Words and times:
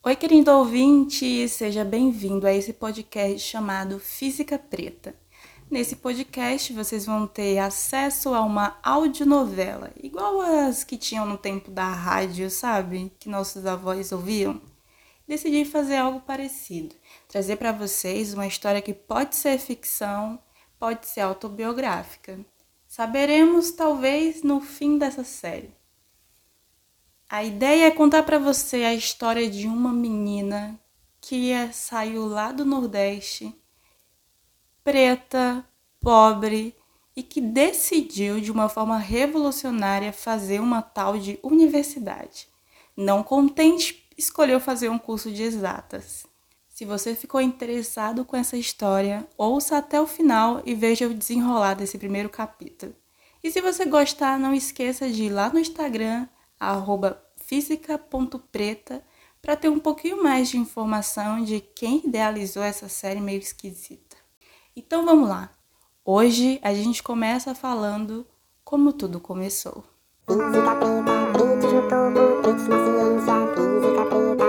Oi, 0.00 0.14
querido 0.14 0.52
ouvinte, 0.52 1.48
seja 1.48 1.84
bem-vindo 1.84 2.46
a 2.46 2.54
esse 2.54 2.72
podcast 2.72 3.40
chamado 3.40 3.98
Física 3.98 4.56
Preta. 4.56 5.12
Nesse 5.68 5.96
podcast 5.96 6.72
vocês 6.72 7.04
vão 7.04 7.26
ter 7.26 7.58
acesso 7.58 8.32
a 8.32 8.40
uma 8.40 8.78
audionovela, 8.80 9.90
igual 10.00 10.40
as 10.40 10.84
que 10.84 10.96
tinham 10.96 11.26
no 11.26 11.36
tempo 11.36 11.72
da 11.72 11.88
rádio, 11.88 12.48
sabe? 12.48 13.12
Que 13.18 13.28
nossos 13.28 13.66
avós 13.66 14.12
ouviam. 14.12 14.62
Decidi 15.26 15.64
fazer 15.64 15.96
algo 15.96 16.20
parecido, 16.20 16.94
trazer 17.26 17.56
para 17.56 17.72
vocês 17.72 18.32
uma 18.32 18.46
história 18.46 18.80
que 18.80 18.94
pode 18.94 19.34
ser 19.34 19.58
ficção, 19.58 20.38
pode 20.78 21.08
ser 21.08 21.22
autobiográfica. 21.22 22.38
Saberemos 22.86 23.72
talvez 23.72 24.44
no 24.44 24.60
fim 24.60 24.96
dessa 24.96 25.24
série. 25.24 25.77
A 27.30 27.44
ideia 27.44 27.88
é 27.88 27.90
contar 27.90 28.22
para 28.22 28.38
você 28.38 28.84
a 28.84 28.94
história 28.94 29.50
de 29.50 29.66
uma 29.66 29.92
menina 29.92 30.80
que 31.20 31.52
é, 31.52 31.70
saiu 31.70 32.24
lá 32.24 32.52
do 32.52 32.64
Nordeste, 32.64 33.54
preta, 34.82 35.62
pobre 36.00 36.74
e 37.14 37.22
que 37.22 37.38
decidiu 37.38 38.40
de 38.40 38.50
uma 38.50 38.70
forma 38.70 38.96
revolucionária 38.96 40.10
fazer 40.10 40.58
uma 40.58 40.80
tal 40.80 41.18
de 41.18 41.38
universidade. 41.42 42.48
Não 42.96 43.22
contente, 43.22 44.08
escolheu 44.16 44.58
fazer 44.58 44.88
um 44.88 44.98
curso 44.98 45.30
de 45.30 45.42
exatas. 45.42 46.24
Se 46.66 46.86
você 46.86 47.14
ficou 47.14 47.42
interessado 47.42 48.24
com 48.24 48.38
essa 48.38 48.56
história, 48.56 49.28
ouça 49.36 49.76
até 49.76 50.00
o 50.00 50.06
final 50.06 50.62
e 50.64 50.74
veja 50.74 51.06
o 51.06 51.12
desenrolar 51.12 51.74
desse 51.74 51.98
primeiro 51.98 52.30
capítulo. 52.30 52.94
E 53.44 53.50
se 53.50 53.60
você 53.60 53.84
gostar, 53.84 54.38
não 54.38 54.54
esqueça 54.54 55.10
de 55.10 55.24
ir 55.24 55.30
lá 55.30 55.50
no 55.50 55.58
Instagram 55.58 56.26
arroba 56.58 57.22
física.preta, 57.48 59.02
para 59.40 59.56
ter 59.56 59.70
um 59.70 59.78
pouquinho 59.78 60.22
mais 60.22 60.50
de 60.50 60.58
informação 60.58 61.42
de 61.42 61.60
quem 61.60 62.02
idealizou 62.04 62.62
essa 62.62 62.90
série 62.90 63.22
meio 63.22 63.38
esquisita. 63.38 64.18
Então 64.76 65.02
vamos 65.06 65.26
lá. 65.26 65.50
Hoje 66.04 66.60
a 66.62 66.74
gente 66.74 67.02
começa 67.02 67.54
falando 67.54 68.26
como 68.62 68.92
tudo 68.92 69.18
começou. 69.18 69.82
Física 70.26 70.74
preta, 70.76 71.12
na 72.42 72.58
ciência, 72.58 73.34
física 73.54 74.04
preta. 74.04 74.48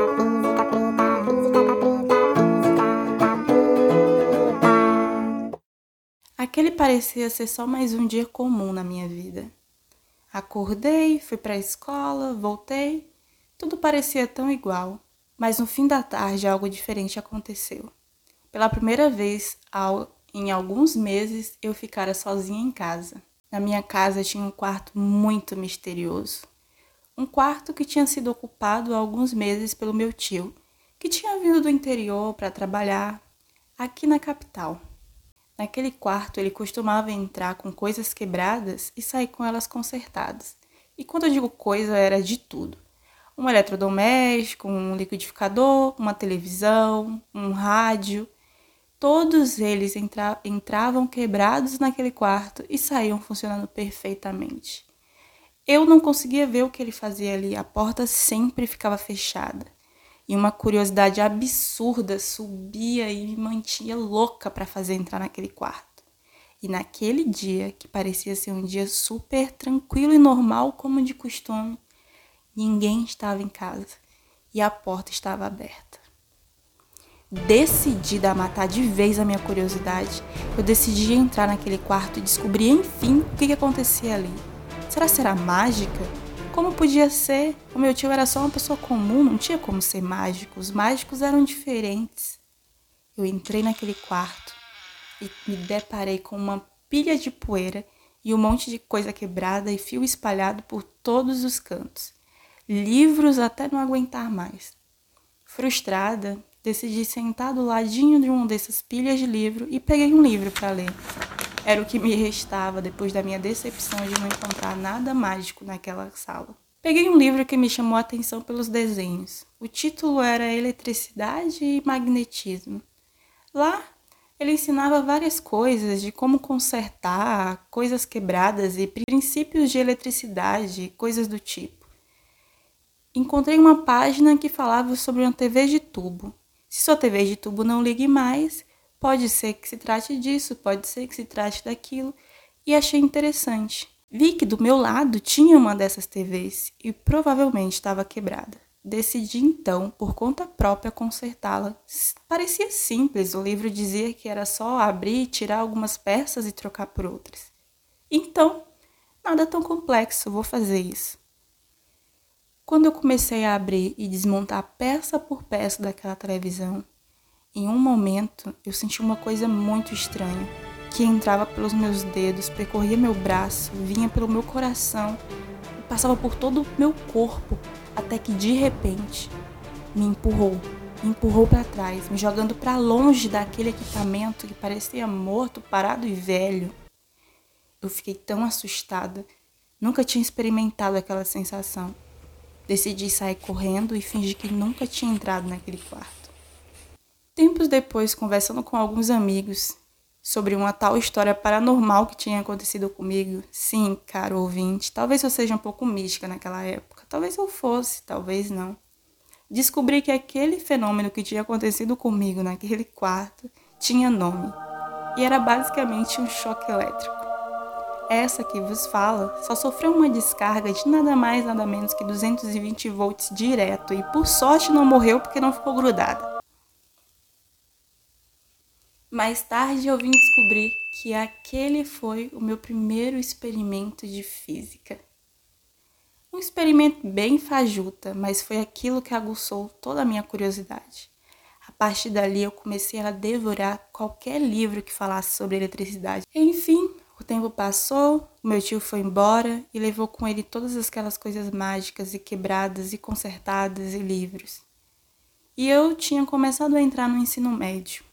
Aquele 6.37 6.71
parecia 6.71 7.29
ser 7.29 7.47
só 7.47 7.65
mais 7.65 7.93
um 7.93 8.05
dia 8.05 8.25
comum 8.25 8.73
na 8.73 8.83
minha 8.83 9.07
vida. 9.07 9.49
Acordei, 10.31 11.19
fui 11.19 11.37
para 11.37 11.55
a 11.55 11.57
escola, 11.57 12.33
voltei. 12.33 13.11
Tudo 13.57 13.77
parecia 13.77 14.27
tão 14.27 14.51
igual, 14.51 14.99
mas 15.35 15.57
no 15.57 15.65
fim 15.65 15.87
da 15.87 16.03
tarde 16.03 16.47
algo 16.47 16.69
diferente 16.69 17.17
aconteceu. 17.17 17.91
Pela 18.51 18.69
primeira 18.69 19.09
vez 19.09 19.57
em 20.33 20.51
alguns 20.51 20.95
meses 20.95 21.57
eu 21.61 21.73
ficara 21.73 22.13
sozinha 22.13 22.61
em 22.61 22.71
casa. 22.71 23.21
Na 23.51 23.59
minha 23.59 23.81
casa 23.81 24.23
tinha 24.23 24.43
um 24.43 24.51
quarto 24.51 24.97
muito 24.97 25.57
misterioso. 25.57 26.41
Um 27.17 27.25
quarto 27.25 27.73
que 27.73 27.83
tinha 27.83 28.05
sido 28.05 28.29
ocupado 28.29 28.93
há 28.93 28.97
alguns 28.97 29.33
meses 29.33 29.73
pelo 29.73 29.93
meu 29.93 30.13
tio, 30.13 30.55
que 30.99 31.09
tinha 31.09 31.39
vindo 31.39 31.61
do 31.61 31.69
interior 31.69 32.33
para 32.35 32.51
trabalhar 32.51 33.19
aqui 33.77 34.05
na 34.05 34.19
capital. 34.19 34.79
Naquele 35.59 35.91
quarto 35.91 36.39
ele 36.39 36.49
costumava 36.49 37.11
entrar 37.11 37.55
com 37.55 37.69
coisas 37.69 38.13
quebradas 38.13 38.93
e 38.95 39.01
sair 39.01 39.27
com 39.27 39.43
elas 39.43 39.67
consertadas. 39.67 40.55
E 40.97 41.03
quando 41.03 41.25
eu 41.25 41.29
digo 41.29 41.49
coisa, 41.49 41.97
era 41.97 42.23
de 42.23 42.37
tudo: 42.37 42.77
um 43.37 43.49
eletrodoméstico, 43.49 44.69
um 44.69 44.95
liquidificador, 44.95 45.95
uma 45.99 46.13
televisão, 46.13 47.21
um 47.35 47.51
rádio. 47.51 48.25
Todos 48.97 49.59
eles 49.59 49.97
entra 49.97 50.39
entravam 50.45 51.05
quebrados 51.05 51.77
naquele 51.77 52.11
quarto 52.11 52.63
e 52.69 52.77
saíam 52.77 53.19
funcionando 53.19 53.67
perfeitamente. 53.67 54.85
Eu 55.67 55.83
não 55.83 55.99
conseguia 55.99 56.47
ver 56.47 56.63
o 56.63 56.69
que 56.69 56.81
ele 56.81 56.93
fazia 56.93 57.33
ali, 57.33 57.53
a 57.53 57.65
porta 57.65 58.07
sempre 58.07 58.65
ficava 58.65 58.97
fechada 58.97 59.65
e 60.29 60.35
uma 60.35 60.51
curiosidade 60.51 61.19
absurda 61.19 62.19
subia 62.19 63.11
e 63.11 63.25
me 63.25 63.35
mantinha 63.35 63.95
louca 63.95 64.51
para 64.51 64.63
fazer 64.63 64.93
entrar 64.93 65.17
naquele 65.17 65.49
quarto. 65.49 66.03
E 66.61 66.67
naquele 66.67 67.23
dia, 67.23 67.71
que 67.71 67.87
parecia 67.87 68.35
ser 68.35 68.51
um 68.51 68.61
dia 68.61 68.87
super 68.87 69.51
tranquilo 69.51 70.13
e 70.13 70.19
normal 70.19 70.73
como 70.73 71.03
de 71.03 71.15
costume, 71.15 71.79
ninguém 72.55 73.03
estava 73.03 73.41
em 73.41 73.49
casa 73.49 73.95
e 74.53 74.61
a 74.61 74.69
porta 74.69 75.11
estava 75.11 75.47
aberta. 75.47 75.97
Decidida 77.31 78.29
a 78.29 78.35
matar 78.35 78.67
de 78.67 78.83
vez 78.83 79.17
a 79.17 79.25
minha 79.25 79.39
curiosidade, 79.39 80.21
eu 80.55 80.63
decidi 80.63 81.13
entrar 81.13 81.47
naquele 81.47 81.79
quarto 81.79 82.19
e 82.19 82.21
descobrir 82.21 82.69
enfim 82.69 83.21
o 83.21 83.35
que, 83.35 83.51
acontecia 83.51 84.13
ali. 84.13 84.33
Será 84.91 85.09
que 85.09 85.19
era 85.19 85.33
mágica? 85.33 86.28
Como 86.59 86.73
podia 86.73 87.09
ser? 87.09 87.55
O 87.73 87.79
meu 87.79 87.93
tio 87.93 88.11
era 88.11 88.25
só 88.25 88.41
uma 88.41 88.49
pessoa 88.49 88.75
comum, 88.75 89.23
não 89.23 89.37
tinha 89.37 89.57
como 89.57 89.81
ser 89.81 90.01
mágico. 90.01 90.59
Os 90.59 90.69
mágicos 90.69 91.21
eram 91.21 91.41
diferentes. 91.41 92.37
Eu 93.17 93.25
entrei 93.25 93.63
naquele 93.63 93.93
quarto 93.93 94.53
e 95.21 95.31
me 95.47 95.55
deparei 95.55 96.19
com 96.19 96.35
uma 96.35 96.59
pilha 96.89 97.17
de 97.17 97.31
poeira 97.31 97.87
e 98.25 98.33
um 98.33 98.37
monte 98.37 98.69
de 98.69 98.77
coisa 98.77 99.13
quebrada 99.13 99.71
e 99.71 99.77
fio 99.77 100.03
espalhado 100.03 100.61
por 100.63 100.83
todos 100.83 101.45
os 101.45 101.61
cantos. 101.61 102.11
Livros 102.67 103.39
até 103.39 103.69
não 103.71 103.79
aguentar 103.79 104.29
mais. 104.29 104.73
Frustrada, 105.45 106.37
decidi 106.61 107.05
sentar 107.05 107.53
do 107.53 107.63
ladinho 107.63 108.19
de 108.19 108.29
uma 108.29 108.45
dessas 108.45 108.81
pilhas 108.81 109.17
de 109.17 109.25
livro 109.25 109.65
e 109.69 109.79
peguei 109.79 110.13
um 110.13 110.21
livro 110.21 110.51
para 110.51 110.71
ler. 110.71 110.89
Era 111.65 111.81
o 111.81 111.85
que 111.85 111.99
me 111.99 112.15
restava 112.15 112.81
depois 112.81 113.11
da 113.11 113.21
minha 113.21 113.37
decepção 113.37 113.99
de 114.05 114.19
não 114.19 114.27
encontrar 114.27 114.75
nada 114.75 115.13
mágico 115.13 115.65
naquela 115.65 116.09
sala. 116.11 116.55
Peguei 116.81 117.09
um 117.09 117.17
livro 117.17 117.45
que 117.45 117.57
me 117.57 117.69
chamou 117.69 117.97
a 117.97 117.99
atenção 117.99 118.41
pelos 118.41 118.69
desenhos. 118.69 119.45
O 119.59 119.67
título 119.67 120.21
era 120.21 120.53
Eletricidade 120.53 121.63
e 121.63 121.83
Magnetismo. 121.85 122.81
Lá, 123.53 123.83
ele 124.39 124.53
ensinava 124.53 125.01
várias 125.01 125.39
coisas 125.39 126.01
de 126.01 126.11
como 126.11 126.39
consertar 126.39 127.67
coisas 127.69 128.05
quebradas 128.05 128.77
e 128.77 128.87
princípios 128.87 129.69
de 129.69 129.77
eletricidade, 129.77 130.93
coisas 130.95 131.27
do 131.27 131.37
tipo. 131.37 131.85
Encontrei 133.13 133.59
uma 133.59 133.83
página 133.83 134.37
que 134.37 134.47
falava 134.47 134.95
sobre 134.95 135.23
uma 135.23 135.33
TV 135.33 135.65
de 135.65 135.79
tubo. 135.79 136.33
Se 136.69 136.83
sua 136.85 136.95
TV 136.95 137.25
de 137.25 137.35
tubo 137.35 137.65
não 137.65 137.83
ligue 137.83 138.07
mais, 138.07 138.63
Pode 138.99 139.29
ser 139.29 139.53
que 139.53 139.69
se 139.69 139.77
trate 139.77 140.19
disso, 140.19 140.55
pode 140.55 140.87
ser 140.87 141.07
que 141.07 141.15
se 141.15 141.25
trate 141.25 141.63
daquilo, 141.63 142.13
e 142.65 142.75
achei 142.75 142.99
interessante. 142.99 143.87
Vi 144.11 144.33
que 144.33 144.45
do 144.45 144.61
meu 144.61 144.75
lado 144.75 145.19
tinha 145.19 145.57
uma 145.57 145.75
dessas 145.75 146.05
TVs 146.05 146.73
e 146.83 146.91
provavelmente 146.91 147.73
estava 147.73 148.03
quebrada. 148.03 148.59
Decidi 148.83 149.39
então, 149.39 149.89
por 149.89 150.13
conta 150.15 150.47
própria, 150.47 150.89
consertá-la. 150.89 151.75
Parecia 152.27 152.71
simples, 152.71 153.35
o 153.35 153.41
livro 153.43 153.69
dizia 153.69 154.13
que 154.13 154.27
era 154.27 154.45
só 154.45 154.79
abrir, 154.79 155.27
tirar 155.27 155.59
algumas 155.59 155.97
peças 155.97 156.47
e 156.47 156.51
trocar 156.51 156.87
por 156.87 157.05
outras. 157.05 157.51
Então, 158.09 158.63
nada 159.23 159.45
tão 159.45 159.61
complexo, 159.61 160.31
vou 160.31 160.43
fazer 160.43 160.79
isso. 160.79 161.19
Quando 162.65 162.85
eu 162.85 162.91
comecei 162.91 163.45
a 163.45 163.55
abrir 163.55 163.93
e 163.97 164.07
desmontar 164.07 164.75
peça 164.77 165.19
por 165.19 165.43
peça 165.43 165.81
daquela 165.81 166.15
televisão, 166.15 166.83
em 167.59 167.67
um 167.67 167.77
momento, 167.77 168.55
eu 168.65 168.71
senti 168.71 169.01
uma 169.01 169.17
coisa 169.17 169.47
muito 169.47 169.93
estranha, 169.93 170.47
que 170.91 171.03
entrava 171.03 171.45
pelos 171.45 171.73
meus 171.73 172.03
dedos, 172.03 172.49
percorria 172.49 172.95
meu 172.95 173.13
braço, 173.13 173.71
vinha 173.73 174.07
pelo 174.07 174.27
meu 174.29 174.41
coração 174.41 175.17
e 175.77 175.81
passava 175.83 176.15
por 176.15 176.35
todo 176.35 176.61
o 176.61 176.67
meu 176.77 176.93
corpo, 177.11 177.57
até 177.95 178.17
que 178.17 178.31
de 178.31 178.53
repente 178.53 179.29
me 179.93 180.05
empurrou, 180.05 180.59
me 181.03 181.09
empurrou 181.09 181.45
para 181.45 181.65
trás, 181.65 182.09
me 182.09 182.17
jogando 182.17 182.55
para 182.55 182.77
longe 182.77 183.27
daquele 183.27 183.69
equipamento 183.69 184.47
que 184.47 184.53
parecia 184.53 185.05
morto, 185.05 185.59
parado 185.59 186.07
e 186.07 186.13
velho. 186.13 186.73
Eu 187.81 187.89
fiquei 187.89 188.13
tão 188.13 188.45
assustada, 188.45 189.25
nunca 189.81 190.03
tinha 190.03 190.21
experimentado 190.21 190.95
aquela 190.95 191.25
sensação. 191.25 191.93
Decidi 192.67 193.09
sair 193.09 193.35
correndo 193.35 193.95
e 193.95 194.01
fingir 194.01 194.37
que 194.37 194.47
nunca 194.47 194.87
tinha 194.87 195.11
entrado 195.11 195.49
naquele 195.49 195.77
quarto. 195.77 196.18
Tempos 197.39 197.69
depois, 197.69 198.13
conversando 198.13 198.61
com 198.61 198.75
alguns 198.75 199.09
amigos 199.09 199.77
sobre 200.21 200.57
uma 200.57 200.73
tal 200.73 200.97
história 200.97 201.33
paranormal 201.33 202.05
que 202.05 202.17
tinha 202.17 202.41
acontecido 202.41 202.89
comigo, 202.89 203.41
sim, 203.49 203.97
caro 204.05 204.41
ouvinte, 204.41 204.91
talvez 204.91 205.23
eu 205.23 205.29
seja 205.29 205.55
um 205.55 205.57
pouco 205.57 205.85
mística 205.85 206.27
naquela 206.27 206.61
época, 206.63 207.05
talvez 207.07 207.37
eu 207.37 207.47
fosse, 207.47 208.03
talvez 208.03 208.51
não. 208.51 208.75
Descobri 209.49 210.01
que 210.01 210.11
aquele 210.11 210.59
fenômeno 210.59 211.09
que 211.09 211.23
tinha 211.23 211.39
acontecido 211.39 211.95
comigo 211.95 212.43
naquele 212.43 212.83
quarto 212.83 213.49
tinha 213.79 214.09
nome, 214.09 214.51
e 215.15 215.23
era 215.23 215.39
basicamente 215.39 216.19
um 216.19 216.27
choque 216.27 216.69
elétrico. 216.69 217.15
essa 218.09 218.43
que 218.43 218.59
vos 218.59 218.85
fala 218.87 219.41
só 219.43 219.55
sofreu 219.55 219.95
uma 219.95 220.09
descarga 220.09 220.73
de 220.73 220.85
nada 220.89 221.15
mais 221.15 221.45
nada 221.45 221.65
menos 221.65 221.93
que 221.93 222.03
220 222.03 222.89
volts 222.89 223.29
direto 223.33 223.93
e 223.93 224.03
por 224.11 224.27
sorte 224.27 224.73
não 224.73 224.83
morreu 224.83 225.21
porque 225.21 225.39
não 225.39 225.53
ficou 225.53 225.73
grudada. 225.73 226.38
Mais 229.11 229.41
tarde 229.41 229.87
eu 229.87 229.97
vim 229.97 230.11
descobrir 230.11 230.71
que 231.01 231.15
aquele 231.15 231.83
foi 231.83 232.29
o 232.31 232.39
meu 232.39 232.57
primeiro 232.57 233.17
experimento 233.17 234.05
de 234.05 234.21
física. 234.21 234.99
Um 236.31 236.37
experimento 236.37 237.07
bem 237.07 237.39
fajuta, 237.39 238.13
mas 238.13 238.39
foi 238.39 238.59
aquilo 238.59 239.01
que 239.01 239.15
aguçou 239.15 239.67
toda 239.67 240.03
a 240.03 240.05
minha 240.05 240.21
curiosidade. 240.21 241.09
A 241.67 241.71
partir 241.71 242.11
dali 242.11 242.43
eu 242.43 242.51
comecei 242.51 242.99
a 242.99 243.09
devorar 243.09 243.89
qualquer 243.91 244.39
livro 244.39 244.83
que 244.83 244.93
falasse 244.93 245.35
sobre 245.35 245.57
eletricidade. 245.57 246.23
Enfim, 246.35 246.95
o 247.19 247.23
tempo 247.23 247.49
passou, 247.49 248.29
o 248.43 248.47
meu 248.47 248.61
tio 248.61 248.79
foi 248.79 248.99
embora 248.99 249.65
e 249.73 249.79
levou 249.79 250.07
com 250.07 250.27
ele 250.27 250.43
todas 250.43 250.77
aquelas 250.77 251.17
coisas 251.17 251.49
mágicas 251.49 252.13
e 252.13 252.19
quebradas 252.19 252.93
e 252.93 252.97
consertadas 252.99 253.95
e 253.95 253.99
livros. 253.99 254.61
E 255.57 255.67
eu 255.67 255.95
tinha 255.95 256.23
começado 256.27 256.75
a 256.75 256.81
entrar 256.81 257.09
no 257.09 257.17
ensino 257.17 257.49
médio. 257.49 258.08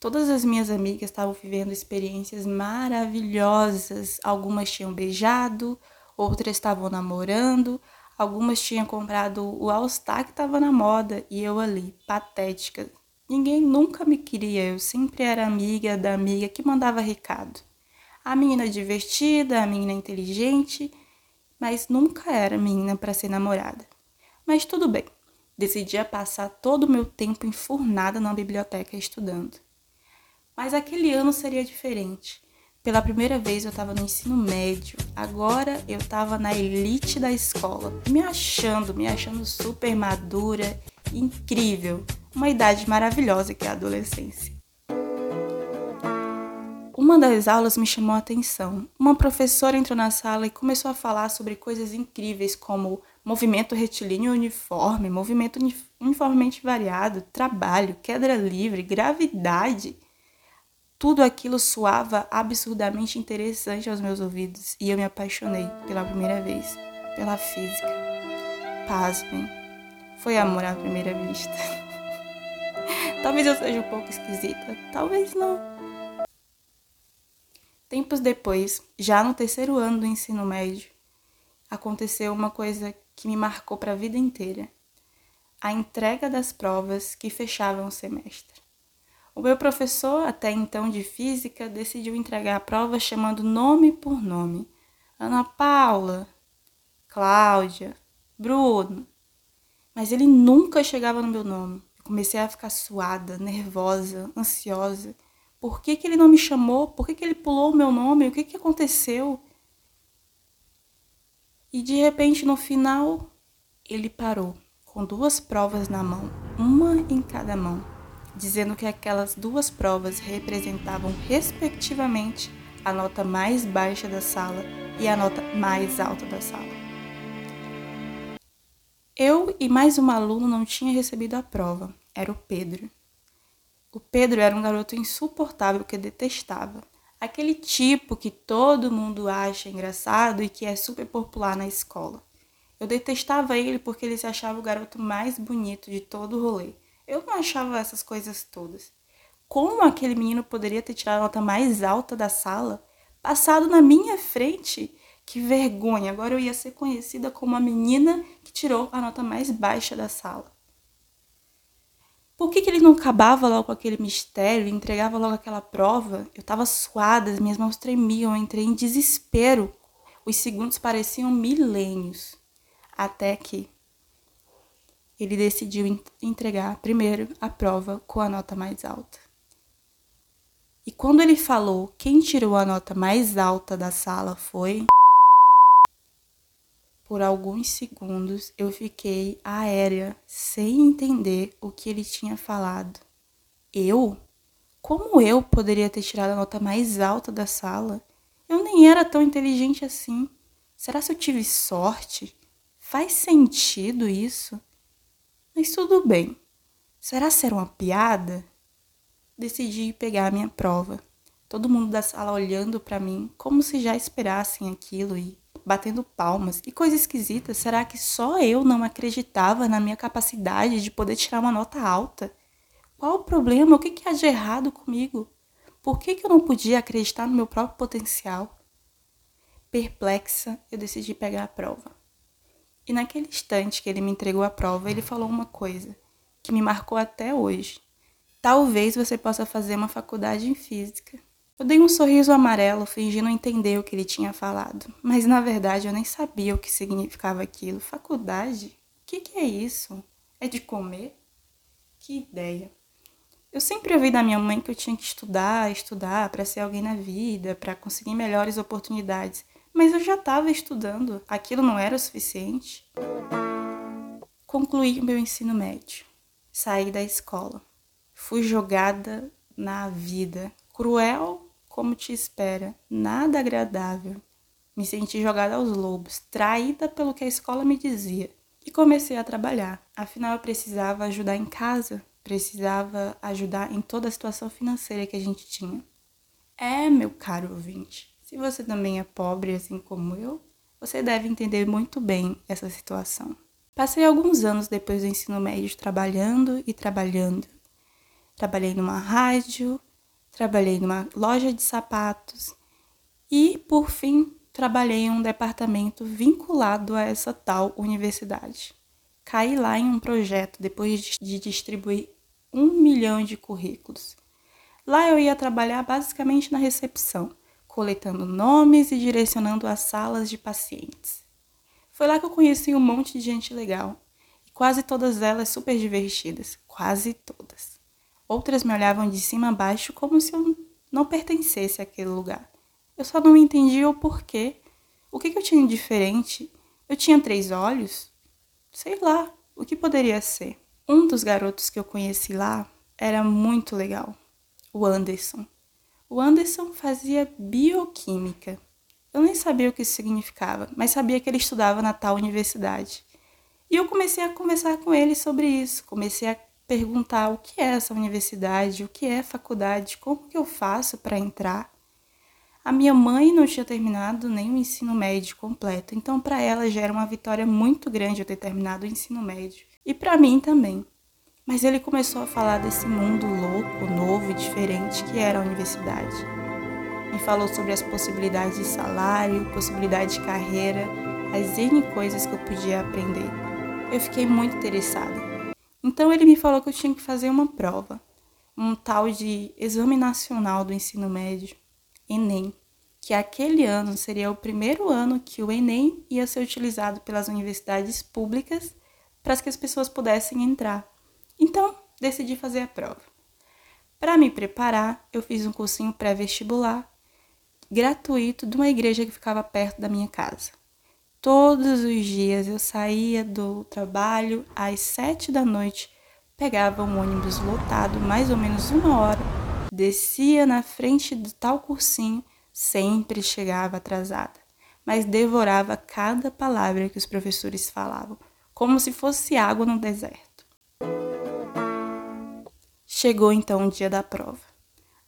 Todas 0.00 0.30
as 0.30 0.46
minhas 0.46 0.70
amigas 0.70 1.10
estavam 1.10 1.34
vivendo 1.34 1.72
experiências 1.72 2.46
maravilhosas. 2.46 4.18
Algumas 4.24 4.72
tinham 4.72 4.94
beijado, 4.94 5.78
outras 6.16 6.56
estavam 6.56 6.88
namorando, 6.88 7.78
algumas 8.16 8.62
tinham 8.62 8.86
comprado 8.86 9.44
o 9.44 9.68
All-Star 9.68 10.24
que 10.24 10.30
estava 10.30 10.58
na 10.58 10.72
moda 10.72 11.22
e 11.30 11.44
eu 11.44 11.60
ali, 11.60 11.94
patética. 12.06 12.90
Ninguém 13.28 13.60
nunca 13.60 14.02
me 14.06 14.16
queria, 14.16 14.70
eu 14.70 14.78
sempre 14.78 15.22
era 15.22 15.46
amiga 15.46 15.98
da 15.98 16.14
amiga 16.14 16.48
que 16.48 16.66
mandava 16.66 17.02
recado. 17.02 17.60
A 18.24 18.34
menina 18.34 18.66
divertida, 18.70 19.62
a 19.62 19.66
menina 19.66 19.92
inteligente, 19.92 20.90
mas 21.60 21.88
nunca 21.88 22.32
era 22.32 22.56
menina 22.56 22.96
para 22.96 23.12
ser 23.12 23.28
namorada. 23.28 23.86
Mas 24.46 24.64
tudo 24.64 24.88
bem, 24.88 25.04
decidia 25.58 26.06
passar 26.06 26.48
todo 26.48 26.84
o 26.84 26.90
meu 26.90 27.04
tempo 27.04 27.46
enfurnada 27.46 28.18
na 28.18 28.32
biblioteca 28.32 28.96
estudando. 28.96 29.60
Mas 30.62 30.74
aquele 30.74 31.10
ano 31.10 31.32
seria 31.32 31.64
diferente. 31.64 32.42
Pela 32.82 33.00
primeira 33.00 33.38
vez 33.38 33.64
eu 33.64 33.70
estava 33.70 33.94
no 33.94 34.04
ensino 34.04 34.36
médio, 34.36 34.98
agora 35.16 35.82
eu 35.88 35.96
estava 35.96 36.38
na 36.38 36.52
elite 36.52 37.18
da 37.18 37.32
escola, 37.32 37.98
me 38.10 38.20
achando, 38.20 38.92
me 38.92 39.06
achando 39.06 39.42
super 39.46 39.96
madura, 39.96 40.78
incrível, 41.14 42.04
uma 42.36 42.50
idade 42.50 42.86
maravilhosa 42.86 43.54
que 43.54 43.66
é 43.66 43.70
a 43.70 43.72
adolescência. 43.72 44.52
Uma 46.94 47.18
das 47.18 47.48
aulas 47.48 47.78
me 47.78 47.86
chamou 47.86 48.14
a 48.14 48.18
atenção. 48.18 48.86
Uma 48.98 49.14
professora 49.14 49.78
entrou 49.78 49.96
na 49.96 50.10
sala 50.10 50.46
e 50.46 50.50
começou 50.50 50.90
a 50.90 50.94
falar 50.94 51.30
sobre 51.30 51.56
coisas 51.56 51.94
incríveis 51.94 52.54
como 52.54 53.00
movimento 53.24 53.74
retilíneo 53.74 54.32
uniforme, 54.32 55.08
movimento 55.08 55.58
uniformemente 55.98 56.62
variado, 56.62 57.22
trabalho, 57.32 57.96
queda 58.02 58.36
livre, 58.36 58.82
gravidade. 58.82 59.96
Tudo 61.00 61.22
aquilo 61.22 61.58
soava 61.58 62.28
absurdamente 62.30 63.18
interessante 63.18 63.88
aos 63.88 64.02
meus 64.02 64.20
ouvidos 64.20 64.76
e 64.78 64.90
eu 64.90 64.98
me 64.98 65.02
apaixonei 65.02 65.66
pela 65.86 66.04
primeira 66.04 66.42
vez 66.42 66.76
pela 67.16 67.38
física. 67.38 67.88
Pasmem, 68.86 69.48
foi 70.18 70.36
amor 70.36 70.62
à 70.62 70.74
primeira 70.74 71.14
vista. 71.14 71.54
talvez 73.24 73.46
eu 73.46 73.56
seja 73.56 73.80
um 73.80 73.88
pouco 73.88 74.10
esquisita, 74.10 74.76
talvez 74.92 75.32
não. 75.32 75.58
Tempos 77.88 78.20
depois, 78.20 78.82
já 78.98 79.24
no 79.24 79.32
terceiro 79.32 79.78
ano 79.78 80.00
do 80.00 80.06
ensino 80.06 80.44
médio, 80.44 80.90
aconteceu 81.70 82.30
uma 82.30 82.50
coisa 82.50 82.94
que 83.16 83.26
me 83.26 83.36
marcou 83.38 83.78
para 83.78 83.92
a 83.92 83.96
vida 83.96 84.18
inteira: 84.18 84.68
a 85.62 85.72
entrega 85.72 86.28
das 86.28 86.52
provas 86.52 87.14
que 87.14 87.30
fechavam 87.30 87.86
o 87.86 87.90
semestre. 87.90 88.59
O 89.40 89.42
meu 89.42 89.56
professor, 89.56 90.26
até 90.26 90.50
então 90.50 90.90
de 90.90 91.02
física, 91.02 91.66
decidiu 91.66 92.14
entregar 92.14 92.56
a 92.56 92.60
prova 92.60 93.00
chamando 93.00 93.42
nome 93.42 93.90
por 93.90 94.20
nome. 94.20 94.68
Ana 95.18 95.42
Paula, 95.42 96.28
Cláudia, 97.08 97.96
Bruno. 98.38 99.08
Mas 99.94 100.12
ele 100.12 100.26
nunca 100.26 100.84
chegava 100.84 101.22
no 101.22 101.28
meu 101.28 101.42
nome. 101.42 101.82
Eu 101.96 102.04
comecei 102.04 102.38
a 102.38 102.50
ficar 102.50 102.68
suada, 102.68 103.38
nervosa, 103.38 104.30
ansiosa. 104.36 105.16
Por 105.58 105.80
que, 105.80 105.96
que 105.96 106.06
ele 106.06 106.18
não 106.18 106.28
me 106.28 106.36
chamou? 106.36 106.88
Por 106.88 107.06
que, 107.06 107.14
que 107.14 107.24
ele 107.24 107.34
pulou 107.34 107.72
o 107.72 107.74
meu 107.74 107.90
nome? 107.90 108.28
O 108.28 108.32
que, 108.32 108.44
que 108.44 108.58
aconteceu? 108.58 109.42
E 111.72 111.80
de 111.82 111.94
repente, 111.94 112.44
no 112.44 112.58
final, 112.58 113.30
ele 113.88 114.10
parou, 114.10 114.54
com 114.84 115.02
duas 115.02 115.40
provas 115.40 115.88
na 115.88 116.02
mão, 116.02 116.30
uma 116.58 116.94
em 117.08 117.22
cada 117.22 117.56
mão 117.56 117.99
dizendo 118.36 118.76
que 118.76 118.86
aquelas 118.86 119.34
duas 119.34 119.70
provas 119.70 120.18
representavam, 120.18 121.12
respectivamente, 121.28 122.50
a 122.84 122.92
nota 122.92 123.22
mais 123.24 123.64
baixa 123.64 124.08
da 124.08 124.20
sala 124.20 124.62
e 124.98 125.06
a 125.08 125.16
nota 125.16 125.42
mais 125.54 126.00
alta 126.00 126.24
da 126.26 126.40
sala. 126.40 126.80
Eu 129.16 129.54
e 129.60 129.68
mais 129.68 129.98
um 129.98 130.10
aluno 130.10 130.48
não 130.48 130.64
tinha 130.64 130.92
recebido 130.92 131.34
a 131.34 131.42
prova, 131.42 131.94
era 132.14 132.32
o 132.32 132.34
Pedro. 132.34 132.90
O 133.92 133.98
Pedro 133.98 134.40
era 134.40 134.54
um 134.54 134.62
garoto 134.62 134.94
insuportável 134.94 135.84
que 135.84 135.98
detestava. 135.98 136.82
Aquele 137.20 137.54
tipo 137.54 138.16
que 138.16 138.30
todo 138.30 138.90
mundo 138.90 139.28
acha 139.28 139.68
engraçado 139.68 140.42
e 140.42 140.48
que 140.48 140.64
é 140.64 140.74
super 140.74 141.04
popular 141.04 141.56
na 141.56 141.66
escola. 141.66 142.22
Eu 142.78 142.86
detestava 142.86 143.58
ele 143.58 143.78
porque 143.78 144.06
ele 144.06 144.16
se 144.16 144.26
achava 144.26 144.58
o 144.58 144.62
garoto 144.62 144.98
mais 144.98 145.38
bonito 145.38 145.90
de 145.90 146.00
todo 146.00 146.38
o 146.38 146.42
rolê. 146.42 146.72
Eu 147.10 147.24
não 147.26 147.34
achava 147.34 147.76
essas 147.76 148.04
coisas 148.04 148.44
todas. 148.44 148.92
Como 149.48 149.82
aquele 149.82 150.14
menino 150.14 150.44
poderia 150.44 150.80
ter 150.80 150.94
tirado 150.94 151.18
a 151.18 151.22
nota 151.22 151.40
mais 151.40 151.82
alta 151.82 152.14
da 152.14 152.28
sala, 152.28 152.86
passado 153.20 153.66
na 153.66 153.82
minha 153.82 154.16
frente? 154.16 154.96
Que 155.26 155.40
vergonha! 155.40 156.12
Agora 156.12 156.34
eu 156.34 156.38
ia 156.38 156.54
ser 156.54 156.70
conhecida 156.70 157.28
como 157.28 157.56
a 157.56 157.60
menina 157.60 158.24
que 158.44 158.52
tirou 158.52 158.88
a 158.92 159.00
nota 159.00 159.24
mais 159.24 159.50
baixa 159.50 159.96
da 159.96 160.08
sala. 160.08 160.56
Por 162.36 162.48
que, 162.48 162.62
que 162.62 162.70
ele 162.70 162.78
não 162.78 162.92
acabava 162.92 163.48
logo 163.48 163.64
com 163.64 163.72
aquele 163.72 164.00
mistério 164.00 164.68
entregava 164.68 165.18
logo 165.18 165.34
aquela 165.34 165.60
prova? 165.60 166.30
Eu 166.32 166.42
estava 166.42 166.64
suada, 166.64 167.32
as 167.32 167.40
minhas 167.40 167.58
mãos 167.58 167.76
tremiam, 167.76 168.36
eu 168.36 168.40
entrei 168.40 168.64
em 168.64 168.72
desespero. 168.72 169.74
Os 170.24 170.36
segundos 170.36 170.78
pareciam 170.78 171.28
milênios. 171.28 172.36
Até 172.96 173.34
que 173.34 173.68
ele 175.20 175.36
decidiu 175.36 176.02
entregar 176.22 176.76
primeiro 176.80 177.28
a 177.40 177.48
prova 177.48 178.00
com 178.06 178.20
a 178.20 178.28
nota 178.28 178.56
mais 178.56 178.84
alta. 178.84 179.18
E 180.86 180.90
quando 180.90 181.20
ele 181.20 181.36
falou 181.36 181.94
quem 181.98 182.20
tirou 182.20 182.56
a 182.56 182.64
nota 182.64 182.94
mais 182.94 183.36
alta 183.36 183.76
da 183.76 183.90
sala 183.90 184.34
foi. 184.34 184.86
Por 187.04 187.20
alguns 187.20 187.68
segundos 187.68 188.52
eu 188.56 188.72
fiquei 188.72 189.38
aérea, 189.44 190.16
sem 190.26 190.88
entender 190.88 191.54
o 191.60 191.70
que 191.70 191.90
ele 191.90 192.04
tinha 192.04 192.36
falado. 192.36 192.98
Eu? 193.72 194.16
Como 194.80 195.20
eu 195.20 195.42
poderia 195.42 195.90
ter 195.90 196.02
tirado 196.02 196.30
a 196.30 196.36
nota 196.36 196.58
mais 196.58 196.98
alta 196.98 197.30
da 197.30 197.46
sala? 197.46 198.02
Eu 198.48 198.64
nem 198.64 198.88
era 198.88 199.04
tão 199.04 199.20
inteligente 199.20 199.84
assim. 199.84 200.28
Será 200.76 201.02
que 201.02 201.12
eu 201.12 201.16
tive 201.16 201.44
sorte? 201.44 202.34
Faz 202.78 203.12
sentido 203.12 204.08
isso? 204.08 204.60
Mas 205.60 205.72
tudo 205.72 206.08
bem. 206.08 206.40
Será 206.98 207.30
ser 207.30 207.52
uma 207.52 207.66
piada? 207.66 208.42
Decidi 209.36 209.92
pegar 209.92 210.28
a 210.28 210.30
minha 210.30 210.48
prova. 210.48 210.98
Todo 211.46 211.68
mundo 211.68 211.90
da 211.90 212.00
sala 212.00 212.32
olhando 212.32 212.80
para 212.80 212.98
mim 212.98 213.30
como 213.36 213.62
se 213.62 213.78
já 213.78 213.94
esperassem 213.94 214.70
aquilo 214.70 215.18
e 215.18 215.38
batendo 215.62 216.02
palmas. 216.02 216.62
Que 216.62 216.72
coisa 216.72 216.96
esquisita. 216.96 217.52
Será 217.52 217.84
que 217.84 217.98
só 217.98 218.40
eu 218.40 218.64
não 218.64 218.82
acreditava 218.82 219.68
na 219.68 219.78
minha 219.78 219.98
capacidade 219.98 220.82
de 220.82 220.90
poder 220.90 221.14
tirar 221.14 221.40
uma 221.40 221.52
nota 221.52 221.78
alta? 221.78 222.34
Qual 222.96 223.16
o 223.16 223.24
problema? 223.24 223.76
O 223.76 223.78
que, 223.78 223.90
que 223.90 224.08
há 224.08 224.14
de 224.14 224.24
errado 224.24 224.72
comigo? 224.72 225.30
Por 225.82 225.98
que, 225.98 226.14
que 226.14 226.24
eu 226.24 226.30
não 226.30 226.40
podia 226.40 226.78
acreditar 226.78 227.26
no 227.26 227.34
meu 227.34 227.46
próprio 227.46 227.76
potencial? 227.76 228.58
Perplexa, 229.70 230.58
eu 230.72 230.78
decidi 230.78 231.12
pegar 231.12 231.44
a 231.44 231.48
prova. 231.48 231.99
E 232.86 232.92
naquele 232.92 233.28
instante 233.28 233.82
que 233.82 233.88
ele 233.88 234.00
me 234.00 234.10
entregou 234.10 234.42
a 234.42 234.50
prova, 234.50 234.90
ele 234.90 235.02
falou 235.02 235.28
uma 235.28 235.46
coisa 235.46 235.96
que 236.42 236.52
me 236.52 236.62
marcou 236.62 236.96
até 236.96 237.34
hoje. 237.34 237.80
Talvez 238.40 238.96
você 238.96 239.18
possa 239.18 239.44
fazer 239.44 239.76
uma 239.76 239.88
faculdade 239.88 240.48
em 240.48 240.54
física. 240.54 241.18
Eu 241.58 241.66
dei 241.66 241.78
um 241.78 241.88
sorriso 241.88 242.32
amarelo, 242.32 242.86
fingindo 242.86 243.28
entender 243.28 243.78
o 243.78 243.82
que 243.82 243.94
ele 243.94 244.04
tinha 244.04 244.32
falado, 244.32 244.92
mas 245.02 245.26
na 245.26 245.42
verdade 245.42 245.86
eu 245.86 245.92
nem 245.92 246.04
sabia 246.04 246.54
o 246.54 246.58
que 246.58 246.70
significava 246.70 247.42
aquilo. 247.42 247.78
Faculdade? 247.78 248.78
O 249.02 249.06
que, 249.06 249.20
que 249.20 249.38
é 249.38 249.44
isso? 249.44 250.02
É 250.40 250.48
de 250.48 250.58
comer? 250.58 251.20
Que 251.98 252.18
ideia! 252.20 252.72
Eu 253.52 253.60
sempre 253.60 253.92
ouvi 253.92 254.10
da 254.10 254.22
minha 254.22 254.38
mãe 254.38 254.60
que 254.60 254.70
eu 254.70 254.74
tinha 254.74 254.96
que 254.96 255.02
estudar, 255.02 255.70
estudar 255.70 256.30
para 256.30 256.44
ser 256.44 256.60
alguém 256.60 256.80
na 256.80 256.94
vida, 256.94 257.54
para 257.54 257.74
conseguir 257.74 258.14
melhores 258.14 258.56
oportunidades. 258.56 259.44
Mas 259.72 259.92
eu 259.92 260.00
já 260.00 260.14
estava 260.14 260.50
estudando, 260.50 261.22
aquilo 261.28 261.62
não 261.62 261.78
era 261.78 261.96
o 261.96 261.98
suficiente. 261.98 262.90
Concluí 264.46 265.00
o 265.00 265.04
meu 265.04 265.18
ensino 265.18 265.54
médio. 265.54 266.04
Saí 266.50 266.90
da 266.90 267.02
escola. 267.02 267.62
Fui 268.12 268.42
jogada 268.42 269.32
na 269.56 269.88
vida. 269.88 270.52
Cruel 270.72 271.50
como 271.70 271.94
te 271.94 272.12
espera, 272.12 272.74
nada 272.90 273.38
agradável. 273.38 274.20
Me 274.76 274.84
senti 274.84 275.22
jogada 275.22 275.54
aos 275.54 275.70
lobos, 275.70 276.18
traída 276.30 276.88
pelo 276.88 277.14
que 277.14 277.24
a 277.24 277.28
escola 277.28 277.64
me 277.64 277.78
dizia. 277.78 278.28
E 278.66 278.70
comecei 278.70 279.16
a 279.16 279.24
trabalhar. 279.24 279.80
Afinal, 279.96 280.32
eu 280.32 280.40
precisava 280.40 281.04
ajudar 281.04 281.36
em 281.36 281.46
casa, 281.46 282.04
precisava 282.24 283.16
ajudar 283.22 283.72
em 283.72 283.80
toda 283.80 284.08
a 284.08 284.10
situação 284.10 284.50
financeira 284.50 285.06
que 285.06 285.16
a 285.16 285.20
gente 285.20 285.46
tinha. 285.46 285.82
É, 286.58 286.90
meu 286.90 287.10
caro 287.10 287.52
ouvinte, 287.52 288.09
se 288.30 288.36
você 288.36 288.62
também 288.62 289.00
é 289.00 289.02
pobre 289.02 289.56
assim 289.56 289.76
como 289.76 290.14
eu, 290.14 290.40
você 290.78 291.02
deve 291.02 291.26
entender 291.26 291.66
muito 291.66 292.00
bem 292.00 292.40
essa 292.48 292.70
situação. 292.70 293.36
Passei 293.74 294.04
alguns 294.04 294.44
anos 294.44 294.68
depois 294.68 295.02
do 295.02 295.08
ensino 295.08 295.40
médio 295.40 295.76
trabalhando 295.76 296.62
e 296.64 296.72
trabalhando. 296.72 297.48
Trabalhei 298.36 298.72
numa 298.72 298.98
rádio, 298.98 299.80
trabalhei 300.30 300.78
numa 300.78 301.08
loja 301.16 301.52
de 301.52 301.60
sapatos 301.60 302.54
e, 303.28 303.58
por 303.68 303.90
fim, 303.90 304.32
trabalhei 304.52 305.06
em 305.06 305.10
um 305.10 305.22
departamento 305.22 306.04
vinculado 306.04 306.94
a 306.94 307.02
essa 307.02 307.32
tal 307.32 307.74
universidade. 307.76 308.72
Caí 309.24 309.56
lá 309.56 309.76
em 309.76 309.86
um 309.86 309.98
projeto 309.98 310.62
depois 310.62 311.16
de 311.20 311.40
distribuir 311.40 312.08
um 312.52 312.80
milhão 312.80 313.24
de 313.24 313.36
currículos. 313.36 314.16
Lá 314.86 315.08
eu 315.08 315.18
ia 315.18 315.34
trabalhar 315.34 315.82
basicamente 315.82 316.52
na 316.52 316.58
recepção, 316.58 317.34
coletando 317.70 318.26
nomes 318.26 318.90
e 318.90 318.98
direcionando 318.98 319.66
as 319.66 319.80
salas 319.80 320.28
de 320.28 320.36
pacientes. 320.36 321.24
Foi 321.92 322.06
lá 322.06 322.18
que 322.18 322.26
eu 322.26 322.30
conheci 322.30 322.74
um 322.74 322.80
monte 322.80 323.12
de 323.12 323.20
gente 323.20 323.54
legal. 323.54 324.04
E 324.44 324.50
quase 324.50 324.82
todas 324.82 325.22
elas 325.22 325.48
super 325.48 325.78
divertidas. 325.78 326.58
Quase 326.66 327.14
todas. 327.14 327.78
Outras 328.26 328.64
me 328.64 328.74
olhavam 328.74 329.08
de 329.08 329.20
cima 329.20 329.48
a 329.48 329.52
baixo 329.52 329.92
como 329.92 330.20
se 330.20 330.34
eu 330.34 330.56
não 330.90 331.06
pertencesse 331.06 331.80
àquele 331.80 332.08
lugar. 332.08 332.50
Eu 332.96 333.04
só 333.04 333.20
não 333.20 333.36
entendia 333.36 333.88
o 333.88 333.94
porquê. 333.94 334.56
O 335.10 335.18
que, 335.18 335.30
que 335.30 335.38
eu 335.38 335.42
tinha 335.42 335.62
de 335.62 335.68
diferente? 335.68 336.52
Eu 336.88 336.96
tinha 336.96 337.20
três 337.20 337.50
olhos? 337.50 338.12
Sei 338.72 338.98
lá, 339.00 339.32
o 339.54 339.64
que 339.64 339.76
poderia 339.76 340.20
ser? 340.20 340.58
Um 340.88 341.06
dos 341.06 341.22
garotos 341.22 341.70
que 341.70 341.78
eu 341.78 341.84
conheci 341.84 342.32
lá 342.32 342.68
era 342.98 343.22
muito 343.22 343.76
legal, 343.76 344.14
o 344.72 344.84
Anderson. 344.84 345.46
O 346.12 346.20
Anderson 346.20 346.72
fazia 346.72 347.32
bioquímica. 347.38 348.58
Eu 349.14 349.22
nem 349.22 349.32
sabia 349.32 349.68
o 349.68 349.72
que 349.72 349.82
isso 349.82 349.92
significava, 349.92 350.68
mas 350.74 350.90
sabia 350.90 351.20
que 351.20 351.30
ele 351.30 351.36
estudava 351.36 351.80
na 351.80 351.92
tal 351.92 352.16
universidade. 352.16 353.04
E 353.70 353.76
eu 353.76 353.86
comecei 353.86 354.24
a 354.24 354.34
conversar 354.34 354.78
com 354.78 354.92
ele 354.92 355.14
sobre 355.14 355.46
isso, 355.46 355.84
comecei 355.84 356.28
a 356.28 356.36
perguntar 356.66 357.28
o 357.28 357.38
que 357.38 357.60
é 357.60 357.66
essa 357.66 357.94
universidade, 357.94 358.82
o 358.82 358.88
que 358.88 359.06
é 359.06 359.22
faculdade, 359.22 359.98
como 359.98 360.26
que 360.26 360.36
eu 360.36 360.44
faço 360.44 360.98
para 360.98 361.16
entrar. 361.16 361.72
A 362.64 362.72
minha 362.72 362.92
mãe 362.92 363.32
não 363.32 363.46
tinha 363.46 363.64
terminado 363.64 364.28
nem 364.28 364.50
o 364.50 364.56
ensino 364.56 364.92
médio 364.92 365.36
completo, 365.36 365.94
então 365.94 366.18
para 366.18 366.42
ela 366.42 366.68
já 366.68 366.80
era 366.80 366.92
uma 366.92 367.06
vitória 367.06 367.46
muito 367.46 367.88
grande 367.88 368.20
eu 368.20 368.26
ter 368.26 368.34
terminado 368.34 368.84
o 368.84 368.88
ensino 368.88 369.22
médio. 369.22 369.64
E 369.86 369.94
para 369.94 370.16
mim 370.16 370.40
também. 370.40 370.84
Mas 371.50 371.64
ele 371.64 371.80
começou 371.80 372.22
a 372.22 372.26
falar 372.26 372.58
desse 372.58 372.86
mundo 372.86 373.26
louco, 373.26 373.92
novo 373.92 374.30
e 374.30 374.34
diferente 374.34 375.02
que 375.04 375.18
era 375.18 375.40
a 375.40 375.42
universidade 375.42 376.40
me 377.12 377.18
falou 377.18 377.48
sobre 377.48 377.72
as 377.72 377.82
possibilidades 377.82 378.56
de 378.56 378.64
salário, 378.64 379.50
possibilidade 379.52 380.14
de 380.14 380.24
carreira, 380.24 380.86
as 381.34 381.58
N 381.58 381.82
coisas 381.92 382.24
que 382.24 382.32
eu 382.32 382.38
podia 382.38 382.80
aprender. 382.80 383.28
Eu 383.92 384.00
fiquei 384.00 384.26
muito 384.26 384.56
interessada. 384.56 385.20
Então 385.82 386.12
ele 386.12 386.24
me 386.24 386.36
falou 386.36 386.62
que 386.62 386.68
eu 386.68 386.72
tinha 386.72 386.94
que 386.94 387.00
fazer 387.00 387.28
uma 387.28 387.46
prova, 387.46 388.00
um 388.56 388.74
tal 388.74 389.10
de 389.10 389.52
Exame 389.56 389.96
Nacional 389.96 390.64
do 390.64 390.72
Ensino 390.72 391.08
Médio, 391.08 391.56
Enem, 392.08 392.54
que 393.00 393.14
aquele 393.14 393.64
ano 393.64 393.96
seria 393.96 394.30
o 394.30 394.36
primeiro 394.36 394.88
ano 394.88 395.20
que 395.20 395.42
o 395.42 395.50
Enem 395.50 396.04
ia 396.08 396.26
ser 396.26 396.40
utilizado 396.40 397.00
pelas 397.00 397.28
universidades 397.28 398.02
públicas 398.02 398.74
para 399.22 399.36
que 399.36 399.48
as 399.48 399.56
pessoas 399.56 399.88
pudessem 399.88 400.42
entrar. 400.42 400.89
Decidi 402.00 402.34
fazer 402.34 402.60
a 402.60 402.66
prova. 402.66 403.02
Para 403.98 404.16
me 404.16 404.30
preparar, 404.30 405.06
eu 405.12 405.22
fiz 405.22 405.46
um 405.46 405.52
cursinho 405.52 405.92
pré-vestibular 405.92 406.90
gratuito 407.70 408.46
de 408.46 408.56
uma 408.56 408.68
igreja 408.68 409.04
que 409.04 409.12
ficava 409.12 409.44
perto 409.44 409.80
da 409.80 409.88
minha 409.88 410.08
casa. 410.08 410.50
Todos 411.20 411.84
os 411.84 412.04
dias 412.04 412.48
eu 412.48 412.58
saía 412.58 413.22
do 413.22 413.62
trabalho 413.64 414.44
às 414.56 414.80
sete 414.80 415.30
da 415.30 415.44
noite, 415.44 415.90
pegava 416.36 416.82
um 416.82 416.98
ônibus 416.98 417.38
lotado, 417.38 418.00
mais 418.00 418.30
ou 418.30 418.36
menos 418.36 418.70
uma 418.70 418.98
hora, 418.98 419.20
descia 419.70 420.46
na 420.46 420.62
frente 420.62 421.14
do 421.14 421.30
tal 421.32 421.60
cursinho, 421.60 422.24
sempre 422.52 423.22
chegava 423.22 423.76
atrasada, 423.76 424.40
mas 424.84 425.04
devorava 425.04 425.76
cada 425.76 426.30
palavra 426.30 426.88
que 426.88 426.98
os 426.98 427.06
professores 427.06 427.68
falavam, 427.68 428.18
como 428.54 428.80
se 428.80 428.90
fosse 428.90 429.36
água 429.36 429.66
no 429.66 429.78
deserto. 429.78 430.29
Chegou 433.00 433.32
então 433.32 433.66
o 433.66 433.70
dia 433.70 433.88
da 433.88 434.02
prova. 434.02 434.42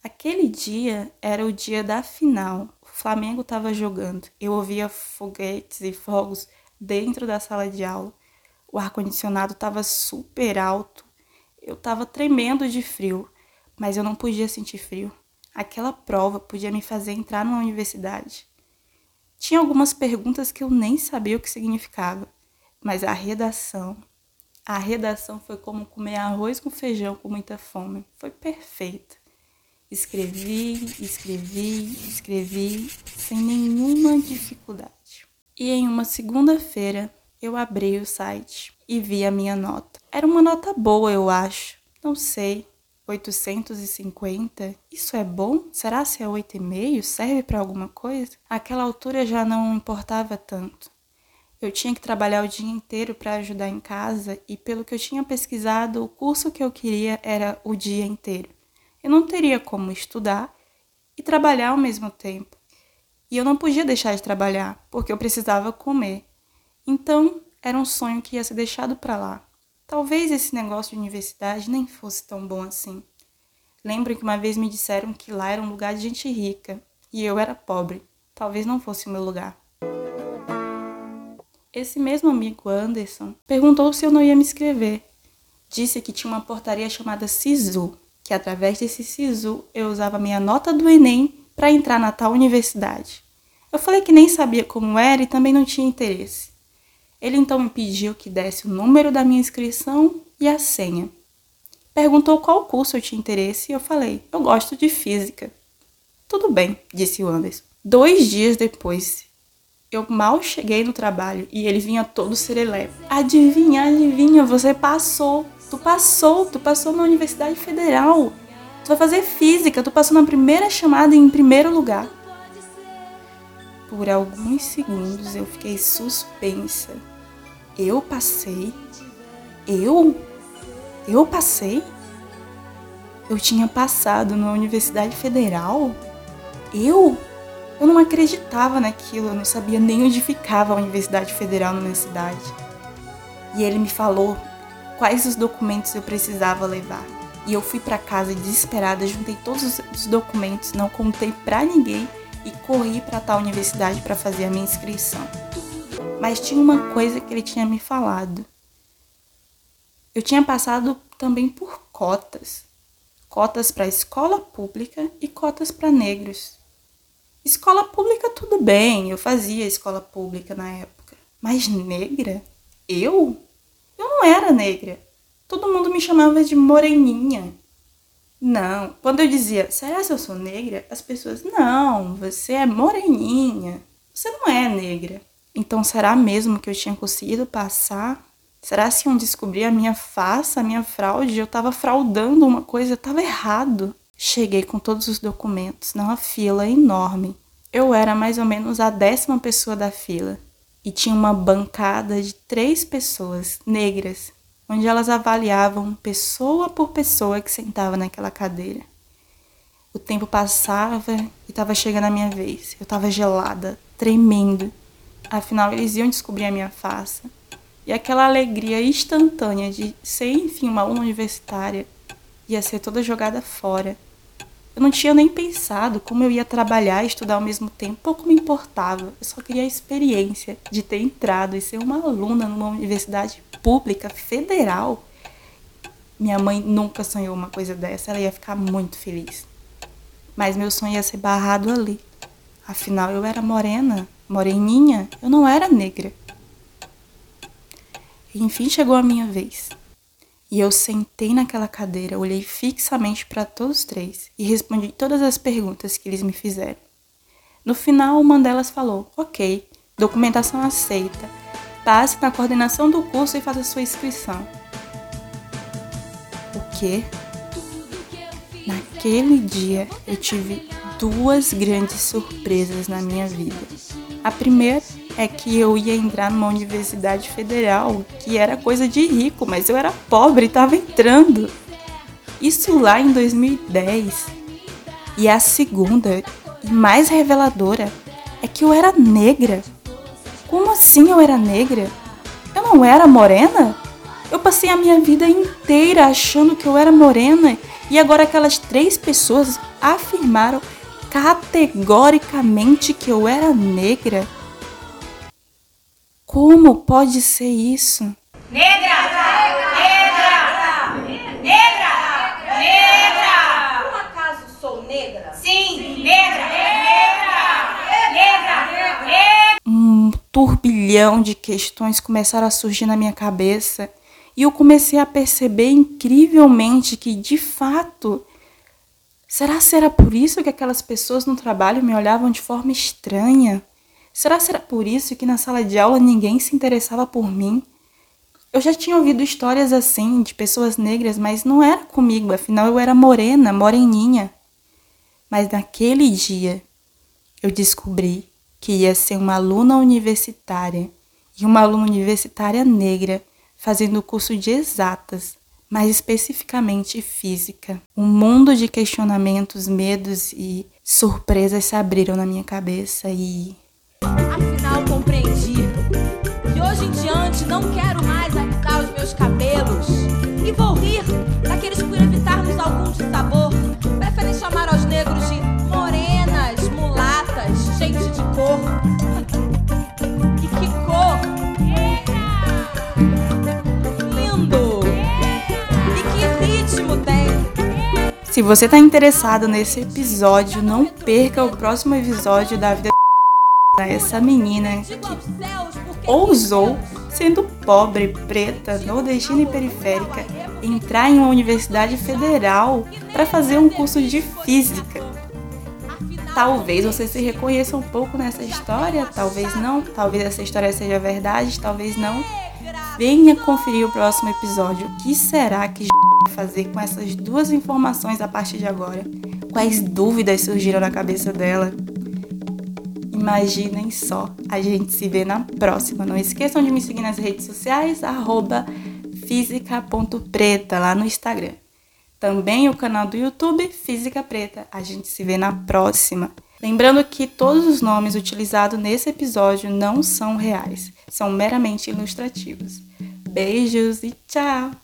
Aquele 0.03 0.47
dia 0.47 1.13
era 1.21 1.45
o 1.45 1.53
dia 1.53 1.83
da 1.83 2.01
final. 2.01 2.67
O 2.81 2.87
Flamengo 2.87 3.41
estava 3.41 3.71
jogando. 3.71 4.29
Eu 4.41 4.53
ouvia 4.53 4.89
foguetes 4.89 5.79
e 5.81 5.93
fogos 5.93 6.47
dentro 6.81 7.27
da 7.27 7.39
sala 7.39 7.69
de 7.69 7.83
aula. 7.83 8.11
O 8.71 8.79
ar-condicionado 8.79 9.53
estava 9.53 9.83
super 9.83 10.57
alto. 10.57 11.05
Eu 11.61 11.75
estava 11.75 12.03
tremendo 12.03 12.67
de 12.67 12.81
frio, 12.81 13.29
mas 13.79 13.95
eu 13.95 14.03
não 14.03 14.15
podia 14.15 14.47
sentir 14.47 14.79
frio. 14.79 15.11
Aquela 15.53 15.93
prova 15.93 16.39
podia 16.39 16.71
me 16.71 16.81
fazer 16.81 17.11
entrar 17.11 17.45
numa 17.45 17.59
universidade. 17.59 18.47
Tinha 19.37 19.59
algumas 19.59 19.93
perguntas 19.93 20.51
que 20.51 20.63
eu 20.63 20.69
nem 20.71 20.97
sabia 20.97 21.37
o 21.37 21.39
que 21.39 21.47
significava, 21.47 22.27
mas 22.83 23.03
a 23.03 23.13
redação, 23.13 23.95
a 24.65 24.77
redação 24.77 25.39
foi 25.39 25.57
como 25.57 25.85
comer 25.85 26.15
arroz 26.15 26.59
com 26.59 26.69
feijão 26.69 27.15
com 27.15 27.29
muita 27.29 27.57
fome. 27.57 28.05
Foi 28.17 28.29
perfeita. 28.29 29.15
Escrevi, 29.91 30.85
escrevi, 30.99 31.91
escrevi 32.07 32.89
sem 33.17 33.37
nenhuma 33.37 34.19
dificuldade. 34.19 35.27
E 35.59 35.69
em 35.69 35.87
uma 35.87 36.05
segunda-feira 36.05 37.13
eu 37.41 37.57
abri 37.57 37.97
o 37.99 38.05
site 38.05 38.73
e 38.87 38.99
vi 38.99 39.25
a 39.25 39.31
minha 39.31 39.55
nota. 39.55 39.99
Era 40.11 40.25
uma 40.25 40.41
nota 40.41 40.73
boa, 40.73 41.11
eu 41.11 41.29
acho. 41.29 41.77
Não 42.03 42.15
sei. 42.15 42.65
850? 43.05 44.75
Isso 44.89 45.17
é 45.17 45.23
bom? 45.25 45.65
Será 45.73 46.05
se 46.05 46.23
é 46.23 46.25
8,5? 46.25 47.01
Serve 47.03 47.43
para 47.43 47.59
alguma 47.59 47.89
coisa? 47.89 48.31
Aquela 48.49 48.83
altura 48.83 49.25
já 49.25 49.43
não 49.43 49.75
importava 49.75 50.37
tanto. 50.37 50.89
Eu 51.65 51.71
tinha 51.71 51.93
que 51.93 52.01
trabalhar 52.01 52.43
o 52.43 52.47
dia 52.47 52.69
inteiro 52.69 53.15
para 53.15 53.35
ajudar 53.35 53.69
em 53.69 53.79
casa 53.79 54.39
e, 54.47 54.57
pelo 54.57 54.83
que 54.83 54.93
eu 54.93 54.99
tinha 54.99 55.23
pesquisado, 55.23 56.03
o 56.03 56.09
curso 56.09 56.51
que 56.51 56.63
eu 56.63 56.71
queria 56.71 57.19
era 57.23 57.59
o 57.63 57.75
dia 57.75 58.05
inteiro 58.05 58.49
eu 59.03 59.11
não 59.11 59.27
teria 59.27 59.59
como 59.59 59.91
estudar 59.91 60.55
e 61.17 61.21
trabalhar 61.21 61.69
ao 61.69 61.77
mesmo 61.77 62.09
tempo. 62.09 62.57
E 63.29 63.35
eu 63.37 63.43
não 63.43 63.57
podia 63.57 63.83
deixar 63.83 64.15
de 64.15 64.23
trabalhar, 64.23 64.87
porque 64.89 65.11
eu 65.11 65.17
precisava 65.17 65.73
comer. 65.73 66.25
Então, 66.87 67.41
era 67.61 67.77
um 67.77 67.83
sonho 67.83 68.21
que 68.21 68.37
ia 68.37 68.43
ser 68.43 68.53
deixado 68.53 68.95
para 68.95 69.17
lá. 69.17 69.45
Talvez 69.85 70.31
esse 70.31 70.55
negócio 70.55 70.91
de 70.91 70.99
universidade 70.99 71.69
nem 71.69 71.85
fosse 71.85 72.25
tão 72.25 72.47
bom 72.47 72.61
assim. 72.61 73.03
Lembro 73.83 74.15
que 74.15 74.23
uma 74.23 74.37
vez 74.37 74.55
me 74.55 74.69
disseram 74.69 75.13
que 75.13 75.31
lá 75.31 75.49
era 75.49 75.61
um 75.61 75.69
lugar 75.69 75.93
de 75.93 76.01
gente 76.01 76.31
rica 76.31 76.81
e 77.11 77.23
eu 77.23 77.37
era 77.37 77.53
pobre. 77.53 78.01
Talvez 78.33 78.65
não 78.65 78.79
fosse 78.79 79.07
o 79.07 79.09
meu 79.09 79.23
lugar. 79.23 79.61
Esse 81.73 81.97
mesmo 81.97 82.29
amigo 82.29 82.69
Anderson 82.69 83.33
perguntou 83.47 83.91
se 83.91 84.05
eu 84.05 84.11
não 84.11 84.21
ia 84.21 84.35
me 84.35 84.43
inscrever. 84.43 85.01
Disse 85.67 86.01
que 86.01 86.11
tinha 86.11 86.31
uma 86.31 86.41
portaria 86.41 86.87
chamada 86.87 87.27
SISU, 87.27 87.97
que 88.23 88.31
através 88.31 88.77
desse 88.77 89.03
SISU 89.03 89.65
eu 89.73 89.89
usava 89.89 90.19
minha 90.19 90.39
nota 90.39 90.71
do 90.71 90.87
Enem 90.87 91.33
para 91.55 91.71
entrar 91.71 91.99
na 91.99 92.11
tal 92.11 92.31
universidade. 92.31 93.23
Eu 93.71 93.79
falei 93.79 94.01
que 94.01 94.11
nem 94.11 94.29
sabia 94.29 94.63
como 94.63 94.99
era 94.99 95.23
e 95.23 95.27
também 95.27 95.51
não 95.51 95.65
tinha 95.65 95.87
interesse. 95.87 96.49
Ele 97.19 97.37
então 97.37 97.57
me 97.57 97.71
pediu 97.71 98.13
que 98.13 98.29
desse 98.29 98.67
o 98.67 98.69
número 98.69 99.11
da 99.11 99.23
minha 99.23 99.39
inscrição 99.39 100.21
e 100.39 100.47
a 100.47 100.59
senha. 100.59 101.09
Perguntou 101.91 102.39
qual 102.39 102.65
curso 102.65 102.97
eu 102.97 103.01
tinha 103.01 103.17
interesse 103.17 103.71
e 103.71 103.73
eu 103.73 103.79
falei: 103.79 104.21
eu 104.31 104.41
gosto 104.41 104.77
de 104.77 104.89
física. 104.89 105.51
Tudo 106.27 106.51
bem, 106.51 106.77
disse 106.93 107.23
o 107.23 107.27
Anderson. 107.27 107.63
Dois 107.83 108.29
dias 108.29 108.57
depois, 108.57 109.25
eu 109.95 110.05
mal 110.09 110.41
cheguei 110.41 110.83
no 110.83 110.93
trabalho 110.93 111.47
e 111.51 111.67
ele 111.67 111.79
vinha 111.79 112.03
todo 112.03 112.35
serelepe. 112.35 112.93
Adivinha, 113.09 113.83
adivinha, 113.83 114.45
você 114.45 114.73
passou. 114.73 115.45
Tu 115.69 115.77
passou, 115.77 116.45
tu 116.45 116.59
passou 116.59 116.93
na 116.93 117.03
Universidade 117.03 117.55
Federal. 117.55 118.31
Tu 118.83 118.89
vai 118.89 118.97
fazer 118.97 119.21
física, 119.21 119.81
tu 119.81 119.89
passou 119.89 120.19
na 120.19 120.25
primeira 120.25 120.69
chamada 120.69 121.15
em 121.15 121.29
primeiro 121.29 121.73
lugar. 121.73 122.07
Por 123.89 124.09
alguns 124.09 124.63
segundos 124.63 125.35
eu 125.35 125.45
fiquei 125.45 125.77
suspensa. 125.77 126.91
Eu 127.77 128.01
passei? 128.01 128.73
Eu? 129.67 130.15
Eu 131.07 131.25
passei? 131.25 131.83
Eu 133.29 133.37
tinha 133.37 133.67
passado 133.67 134.35
na 134.35 134.51
Universidade 134.51 135.15
Federal? 135.15 135.95
Eu? 136.73 137.17
Eu 137.79 137.87
não 137.87 137.97
acreditava 137.97 138.79
naquilo, 138.79 139.29
eu 139.29 139.33
não 139.33 139.45
sabia 139.45 139.79
nem 139.79 140.03
onde 140.03 140.21
ficava 140.21 140.73
a 140.73 140.77
Universidade 140.77 141.33
Federal 141.33 141.73
na 141.73 141.81
minha 141.81 141.95
cidade. 141.95 142.41
E 143.55 143.63
ele 143.63 143.79
me 143.79 143.89
falou 143.89 144.37
quais 144.97 145.25
os 145.25 145.35
documentos 145.35 145.93
eu 145.95 146.01
precisava 146.01 146.65
levar. 146.65 147.03
E 147.45 147.53
eu 147.53 147.61
fui 147.61 147.79
para 147.79 147.97
casa 147.97 148.33
desesperada, 148.33 149.05
juntei 149.05 149.37
todos 149.43 149.81
os 149.93 150.05
documentos, 150.05 150.73
não 150.73 150.87
contei 150.87 151.33
para 151.43 151.65
ninguém 151.65 152.07
e 152.45 152.51
corri 152.65 153.01
para 153.01 153.19
tal 153.19 153.39
universidade 153.39 154.01
para 154.01 154.15
fazer 154.15 154.45
a 154.45 154.49
minha 154.49 154.63
inscrição. 154.63 155.27
Mas 156.21 156.39
tinha 156.39 156.61
uma 156.61 156.93
coisa 156.93 157.19
que 157.19 157.33
ele 157.33 157.41
tinha 157.41 157.65
me 157.65 157.79
falado. 157.79 158.45
Eu 160.15 160.21
tinha 160.21 160.43
passado 160.43 160.97
também 161.17 161.49
por 161.49 161.81
cotas. 161.91 162.63
Cotas 163.27 163.71
para 163.71 163.87
escola 163.87 164.39
pública 164.39 165.09
e 165.19 165.27
cotas 165.27 165.71
para 165.71 165.91
negros. 165.91 166.62
Escola 167.45 167.83
pública 167.83 168.29
tudo 168.29 168.61
bem, 168.61 169.11
eu 169.11 169.17
fazia 169.17 169.65
escola 169.67 169.99
pública 169.99 170.55
na 170.55 170.69
época. 170.69 171.17
Mas 171.41 171.67
negra? 171.67 172.41
Eu? 172.87 173.37
Eu 173.97 174.09
não 174.09 174.23
era 174.23 174.51
negra. 174.51 174.97
Todo 175.45 175.71
mundo 175.71 175.89
me 175.89 175.99
chamava 175.99 176.41
de 176.41 176.55
moreninha. 176.55 177.53
Não, 178.39 178.95
quando 179.01 179.19
eu 179.19 179.27
dizia, 179.27 179.69
será 179.71 180.01
que 180.03 180.13
eu 180.13 180.17
sou 180.17 180.35
negra? 180.35 180.85
As 180.89 181.01
pessoas, 181.01 181.43
não, 181.43 182.15
você 182.15 182.53
é 182.53 182.65
moreninha. 182.65 183.81
Você 184.13 184.31
não 184.31 184.47
é 184.47 184.69
negra. 184.69 185.21
Então 185.53 185.83
será 185.83 186.15
mesmo 186.15 186.59
que 186.59 186.69
eu 186.69 186.73
tinha 186.73 186.95
conseguido 186.95 187.45
passar? 187.45 188.25
Será 188.61 188.89
se 188.89 189.07
iam 189.07 189.17
descobrir 189.17 189.65
a 189.65 189.71
minha 189.71 189.93
face, 189.93 190.57
a 190.57 190.63
minha 190.63 190.83
fraude? 190.83 191.37
Eu 191.37 191.43
estava 191.43 191.73
fraudando 191.73 192.45
uma 192.45 192.61
coisa, 192.61 192.93
estava 192.93 193.21
errado. 193.21 193.93
Cheguei 194.25 194.63
com 194.63 194.79
todos 194.79 195.09
os 195.09 195.19
documentos 195.19 195.93
numa 195.93 196.15
fila 196.15 196.65
enorme. 196.65 197.35
Eu 197.73 197.93
era 197.93 198.15
mais 198.15 198.37
ou 198.37 198.45
menos 198.45 198.79
a 198.79 198.89
décima 198.89 199.37
pessoa 199.37 199.75
da 199.75 199.91
fila 199.91 200.39
e 200.81 200.91
tinha 200.91 201.13
uma 201.13 201.33
bancada 201.33 202.21
de 202.21 202.33
três 202.33 202.85
pessoas 202.85 203.59
negras, 203.65 204.31
onde 204.69 204.87
elas 204.87 205.09
avaliavam 205.09 205.93
pessoa 205.95 206.69
por 206.69 206.91
pessoa 206.91 207.41
que 207.41 207.51
sentava 207.51 207.97
naquela 207.97 208.31
cadeira. 208.31 208.79
O 209.93 209.99
tempo 209.99 210.25
passava 210.25 211.11
e 211.11 211.29
estava 211.49 211.75
chegando 211.75 212.05
a 212.05 212.09
minha 212.09 212.29
vez. 212.29 212.77
Eu 212.79 212.85
estava 212.85 213.11
gelada, 213.11 213.77
tremendo. 213.97 214.71
Afinal, 215.29 215.73
eles 215.73 215.97
iam 215.97 216.09
descobrir 216.09 216.45
a 216.45 216.51
minha 216.51 216.69
face. 216.69 217.23
E 217.85 217.91
aquela 217.91 218.25
alegria 218.25 218.81
instantânea 218.81 219.69
de 219.69 219.93
ser, 220.01 220.31
enfim, 220.31 220.69
uma 220.69 220.81
aluna 220.81 221.01
universitária 221.01 221.85
ia 222.47 222.61
ser 222.61 222.79
toda 222.79 223.03
jogada 223.03 223.41
fora. 223.41 223.97
Eu 224.75 224.81
não 224.81 224.89
tinha 224.89 225.13
nem 225.13 225.29
pensado 225.29 225.99
como 225.99 226.23
eu 226.23 226.31
ia 226.31 226.43
trabalhar 226.43 227.03
e 227.03 227.07
estudar 227.07 227.35
ao 227.35 227.41
mesmo 227.41 227.69
tempo, 227.69 227.99
pouco 228.01 228.27
me 228.27 228.33
importava. 228.33 229.05
Eu 229.05 229.13
só 229.21 229.39
queria 229.41 229.61
a 229.61 229.67
experiência 229.67 230.57
de 230.71 230.81
ter 230.81 230.97
entrado 230.97 231.55
e 231.55 231.61
ser 231.61 231.77
uma 231.77 232.03
aluna 232.03 232.47
numa 232.47 232.69
universidade 232.69 233.43
pública 233.61 234.09
federal. 234.09 235.03
Minha 236.19 236.39
mãe 236.39 236.59
nunca 236.59 237.03
sonhou 237.03 237.35
uma 237.35 237.49
coisa 237.49 237.75
dessa, 237.75 238.11
ela 238.11 238.19
ia 238.19 238.31
ficar 238.31 238.55
muito 238.55 238.97
feliz. 238.97 239.45
Mas 240.35 240.57
meu 240.57 240.71
sonho 240.71 240.93
ia 240.93 241.03
ser 241.03 241.17
barrado 241.17 241.71
ali. 241.71 241.99
Afinal, 242.67 243.11
eu 243.11 243.23
era 243.23 243.41
morena, 243.41 244.07
moreninha, 244.27 245.07
eu 245.21 245.29
não 245.29 245.47
era 245.47 245.67
negra. 245.67 246.11
enfim 248.33 248.69
chegou 248.69 248.95
a 248.95 249.03
minha 249.03 249.27
vez. 249.27 249.69
E 250.53 250.59
eu 250.59 250.69
sentei 250.69 251.33
naquela 251.33 251.67
cadeira, 251.67 252.19
olhei 252.19 252.43
fixamente 252.43 253.25
para 253.25 253.43
todos 253.43 253.83
três 253.83 254.29
e 254.37 254.43
respondi 254.43 254.89
todas 254.89 255.19
as 255.19 255.35
perguntas 255.35 255.97
que 255.97 256.07
eles 256.07 256.21
me 256.21 256.31
fizeram. 256.31 256.77
No 257.65 257.73
final, 257.73 258.21
uma 258.21 258.37
delas 258.37 258.69
falou: 258.69 259.11
Ok, 259.17 259.67
documentação 259.97 260.61
aceita. 260.61 261.27
Passe 261.83 262.21
na 262.21 262.29
coordenação 262.29 262.87
do 262.87 263.01
curso 263.01 263.35
e 263.35 263.41
faça 263.41 263.63
sua 263.63 263.81
inscrição. 263.81 264.47
O 266.53 266.77
quê? 266.77 267.03
Naquele 268.67 269.39
dia 269.39 269.87
eu 270.05 270.15
tive 270.15 270.69
duas 270.99 271.51
grandes 271.51 271.99
surpresas 271.99 272.87
na 272.87 273.01
minha 273.01 273.27
vida. 273.27 273.55
A 274.23 274.29
primeira 274.29 274.83
é 275.17 275.27
que 275.27 275.57
eu 275.57 275.77
ia 275.77 275.95
entrar 275.95 276.31
numa 276.31 276.47
universidade 276.47 277.29
federal, 277.29 278.05
que 278.19 278.37
era 278.37 278.57
coisa 278.57 278.87
de 278.87 279.05
rico, 279.05 279.45
mas 279.45 279.69
eu 279.69 279.77
era 279.77 279.91
pobre 280.09 280.45
e 280.45 280.47
estava 280.47 280.75
entrando. 280.75 281.49
Isso 282.41 282.77
lá 282.79 282.99
em 282.99 283.11
2010. 283.11 284.25
E 285.17 285.29
a 285.29 285.39
segunda, 285.39 286.23
e 286.63 286.71
mais 286.71 287.09
reveladora, 287.09 287.91
é 288.41 288.47
que 288.47 288.63
eu 288.63 288.73
era 288.73 288.91
negra. 288.91 289.61
Como 290.47 290.71
assim 290.71 291.09
eu 291.09 291.19
era 291.19 291.37
negra? 291.37 291.87
Eu 292.55 292.63
não 292.63 292.83
era 292.83 293.07
morena? 293.07 293.75
Eu 294.31 294.39
passei 294.39 294.69
a 294.69 294.75
minha 294.75 294.99
vida 294.99 295.27
inteira 295.27 296.07
achando 296.07 296.55
que 296.55 296.65
eu 296.65 296.75
era 296.75 296.91
morena 296.91 297.57
e 297.89 297.99
agora 297.99 298.23
aquelas 298.23 298.57
três 298.57 298.97
pessoas 298.97 299.59
afirmaram 299.79 300.59
categoricamente 301.09 302.93
que 302.93 303.11
eu 303.11 303.27
era 303.27 303.53
negra. 303.53 304.27
Como 306.33 306.77
pode 306.77 307.21
ser 307.21 307.47
isso? 307.47 308.03
Negra! 308.49 309.03
Negra! 309.77 310.95
Negra! 311.43 311.93
Negra! 312.57 313.91
Por 313.91 314.01
acaso 314.01 314.59
sou 314.59 314.81
negra? 314.81 315.31
Sim, 315.35 316.01
negra! 316.01 316.49
Negra! 316.49 317.43
Negra! 318.13 319.05
Negra! 319.05 319.57
Um 319.63 320.09
turbilhão 320.31 321.21
de 321.21 321.35
questões 321.35 321.99
começaram 321.99 322.47
a 322.47 322.49
surgir 322.49 322.87
na 322.87 322.97
minha 322.97 323.13
cabeça 323.13 323.87
e 324.35 324.41
eu 324.41 324.51
comecei 324.51 324.97
a 324.97 325.05
perceber 325.05 325.69
incrivelmente 325.69 326.97
que, 326.97 327.13
de 327.13 327.37
fato, 327.37 328.25
será 329.27 329.59
que 329.59 329.75
era 329.75 329.87
por 329.87 330.15
isso 330.15 330.41
que 330.41 330.49
aquelas 330.49 330.81
pessoas 330.81 331.27
no 331.27 331.35
trabalho 331.35 331.83
me 331.83 331.93
olhavam 331.93 332.31
de 332.31 332.41
forma 332.41 332.71
estranha? 332.71 333.61
Será 334.13 334.37
que 334.37 334.51
era 334.51 334.59
por 334.59 334.87
isso 334.87 335.15
que 335.15 335.25
na 335.25 335.37
sala 335.37 335.63
de 335.63 335.79
aula 335.79 335.99
ninguém 335.99 336.39
se 336.39 336.55
interessava 336.55 337.07
por 337.07 337.31
mim? 337.31 337.63
Eu 338.53 338.61
já 338.61 338.71
tinha 338.71 338.95
ouvido 338.95 339.23
histórias 339.23 339.73
assim 339.73 340.21
de 340.21 340.35
pessoas 340.35 340.77
negras, 340.77 341.17
mas 341.17 341.43
não 341.43 341.63
era 341.63 341.83
comigo, 341.85 342.31
afinal 342.31 342.67
eu 342.67 342.77
era 342.77 342.93
morena, 342.93 343.51
moreninha. 343.51 344.31
Mas 345.27 345.49
naquele 345.49 346.07
dia 346.11 346.61
eu 347.41 347.49
descobri 347.49 348.29
que 348.59 348.71
ia 348.71 348.93
ser 348.93 349.17
uma 349.17 349.33
aluna 349.33 349.77
universitária 349.77 350.91
e 351.35 351.43
uma 351.43 351.61
aluna 351.61 351.83
universitária 351.83 352.63
negra 352.63 353.23
fazendo 353.57 353.97
o 353.97 354.03
curso 354.03 354.37
de 354.37 354.51
exatas, 354.51 355.35
mais 355.67 355.89
especificamente 355.89 357.01
física. 357.01 357.81
Um 357.97 358.05
mundo 358.05 358.55
de 358.55 358.67
questionamentos, 358.67 359.67
medos 359.67 360.31
e 360.33 360.67
surpresas 360.83 361.65
se 361.65 361.75
abriram 361.75 362.15
na 362.15 362.27
minha 362.27 362.43
cabeça 362.43 363.09
e 363.09 363.55
Afinal, 364.05 364.83
compreendi. 364.87 365.53
De 366.53 366.61
hoje 366.61 366.85
em 366.85 366.91
diante, 366.91 367.45
não 367.45 367.61
quero 367.71 368.03
mais 368.05 368.35
alisar 368.35 368.83
os 368.83 368.91
meus 368.91 369.13
cabelos. 369.13 369.87
E 370.45 370.51
vou 370.51 370.73
rir 370.75 371.03
daqueles 371.41 371.81
por 371.81 371.97
evitarmos 371.97 372.57
algum 372.59 372.91
dissabor. 372.91 373.51
Preferem 373.97 374.33
chamar 374.33 374.69
aos 374.69 374.85
negros 374.85 375.29
de 375.29 375.41
morenas, 375.67 376.69
mulatas, 376.69 377.77
gente 377.77 378.09
de 378.09 378.21
cor. 378.35 378.59
E 380.41 380.47
que 380.47 380.67
cor! 380.85 381.17
Lindo! 384.13 384.81
E 385.97 386.01
que 386.11 386.45
ritmo 386.45 386.97
tem! 386.97 387.27
Se 388.23 388.41
você 388.41 388.65
está 388.65 388.77
interessado 388.77 389.47
nesse 389.47 389.81
episódio, 389.81 390.61
não 390.61 390.85
perca 390.85 391.43
o 391.43 391.55
próximo 391.55 391.95
episódio 391.95 392.57
da 392.57 392.73
vida 392.73 392.92
essa 393.81 394.21
menina 394.21 394.83
que 394.83 394.99
ousou, 396.05 396.77
sendo 397.09 397.41
pobre, 397.65 398.09
preta, 398.27 398.77
nordestina 398.77 399.41
e 399.41 399.45
periférica, 399.47 400.23
entrar 400.61 401.09
em 401.09 401.17
uma 401.17 401.29
universidade 401.29 401.97
federal 401.97 402.85
para 403.11 403.25
fazer 403.25 403.57
um 403.57 403.69
curso 403.69 403.99
de 403.99 404.21
física. 404.21 405.01
Talvez 406.35 406.85
você 406.85 407.07
se 407.07 407.19
reconheça 407.19 407.75
um 407.75 407.81
pouco 407.81 408.15
nessa 408.15 408.43
história, 408.43 409.07
talvez 409.07 409.55
não, 409.55 409.81
talvez 409.81 410.23
essa 410.23 410.43
história 410.43 410.71
seja 410.71 410.99
verdade, 410.99 411.59
talvez 411.59 411.97
não. 411.97 412.23
Venha 412.95 413.35
conferir 413.35 413.87
o 413.87 413.91
próximo 413.91 414.29
episódio. 414.29 414.85
O 414.85 414.97
que 414.97 415.15
será 415.15 415.67
que 415.67 415.87
fazer 416.29 416.65
com 416.65 416.79
essas 416.79 417.15
duas 417.15 417.49
informações 417.49 418.21
a 418.21 418.27
partir 418.27 418.59
de 418.59 418.67
agora? 418.67 419.03
Quais 419.51 419.81
dúvidas 419.81 420.41
surgiram 420.41 420.79
na 420.79 420.91
cabeça 420.91 421.33
dela? 421.33 421.73
Imaginem 423.23 423.89
só. 423.89 424.29
A 424.49 424.61
gente 424.61 424.91
se 424.91 425.07
vê 425.07 425.23
na 425.23 425.39
próxima. 425.39 426.05
Não 426.05 426.17
esqueçam 426.17 426.61
de 426.61 426.69
me 426.69 426.81
seguir 426.81 427.01
nas 427.01 427.17
redes 427.17 427.45
sociais, 427.45 428.03
arroba 428.03 428.65
física.preta, 429.25 430.77
lá 430.77 430.93
no 430.93 431.05
Instagram. 431.05 431.53
Também 432.19 432.67
o 432.67 432.75
canal 432.75 433.07
do 433.07 433.15
YouTube 433.15 433.69
Física 433.69 434.21
Preta. 434.21 434.67
A 434.69 434.81
gente 434.81 435.07
se 435.07 435.23
vê 435.23 435.37
na 435.37 435.53
próxima. 435.53 436.31
Lembrando 436.61 437.01
que 437.05 437.25
todos 437.25 437.65
os 437.65 437.81
nomes 437.81 438.13
utilizados 438.15 438.77
nesse 438.77 439.09
episódio 439.09 439.69
não 439.69 440.03
são 440.03 440.35
reais, 440.35 440.91
são 441.09 441.29
meramente 441.29 441.89
ilustrativos. 441.89 442.81
Beijos 443.29 444.03
e 444.03 444.13
tchau! 444.27 444.82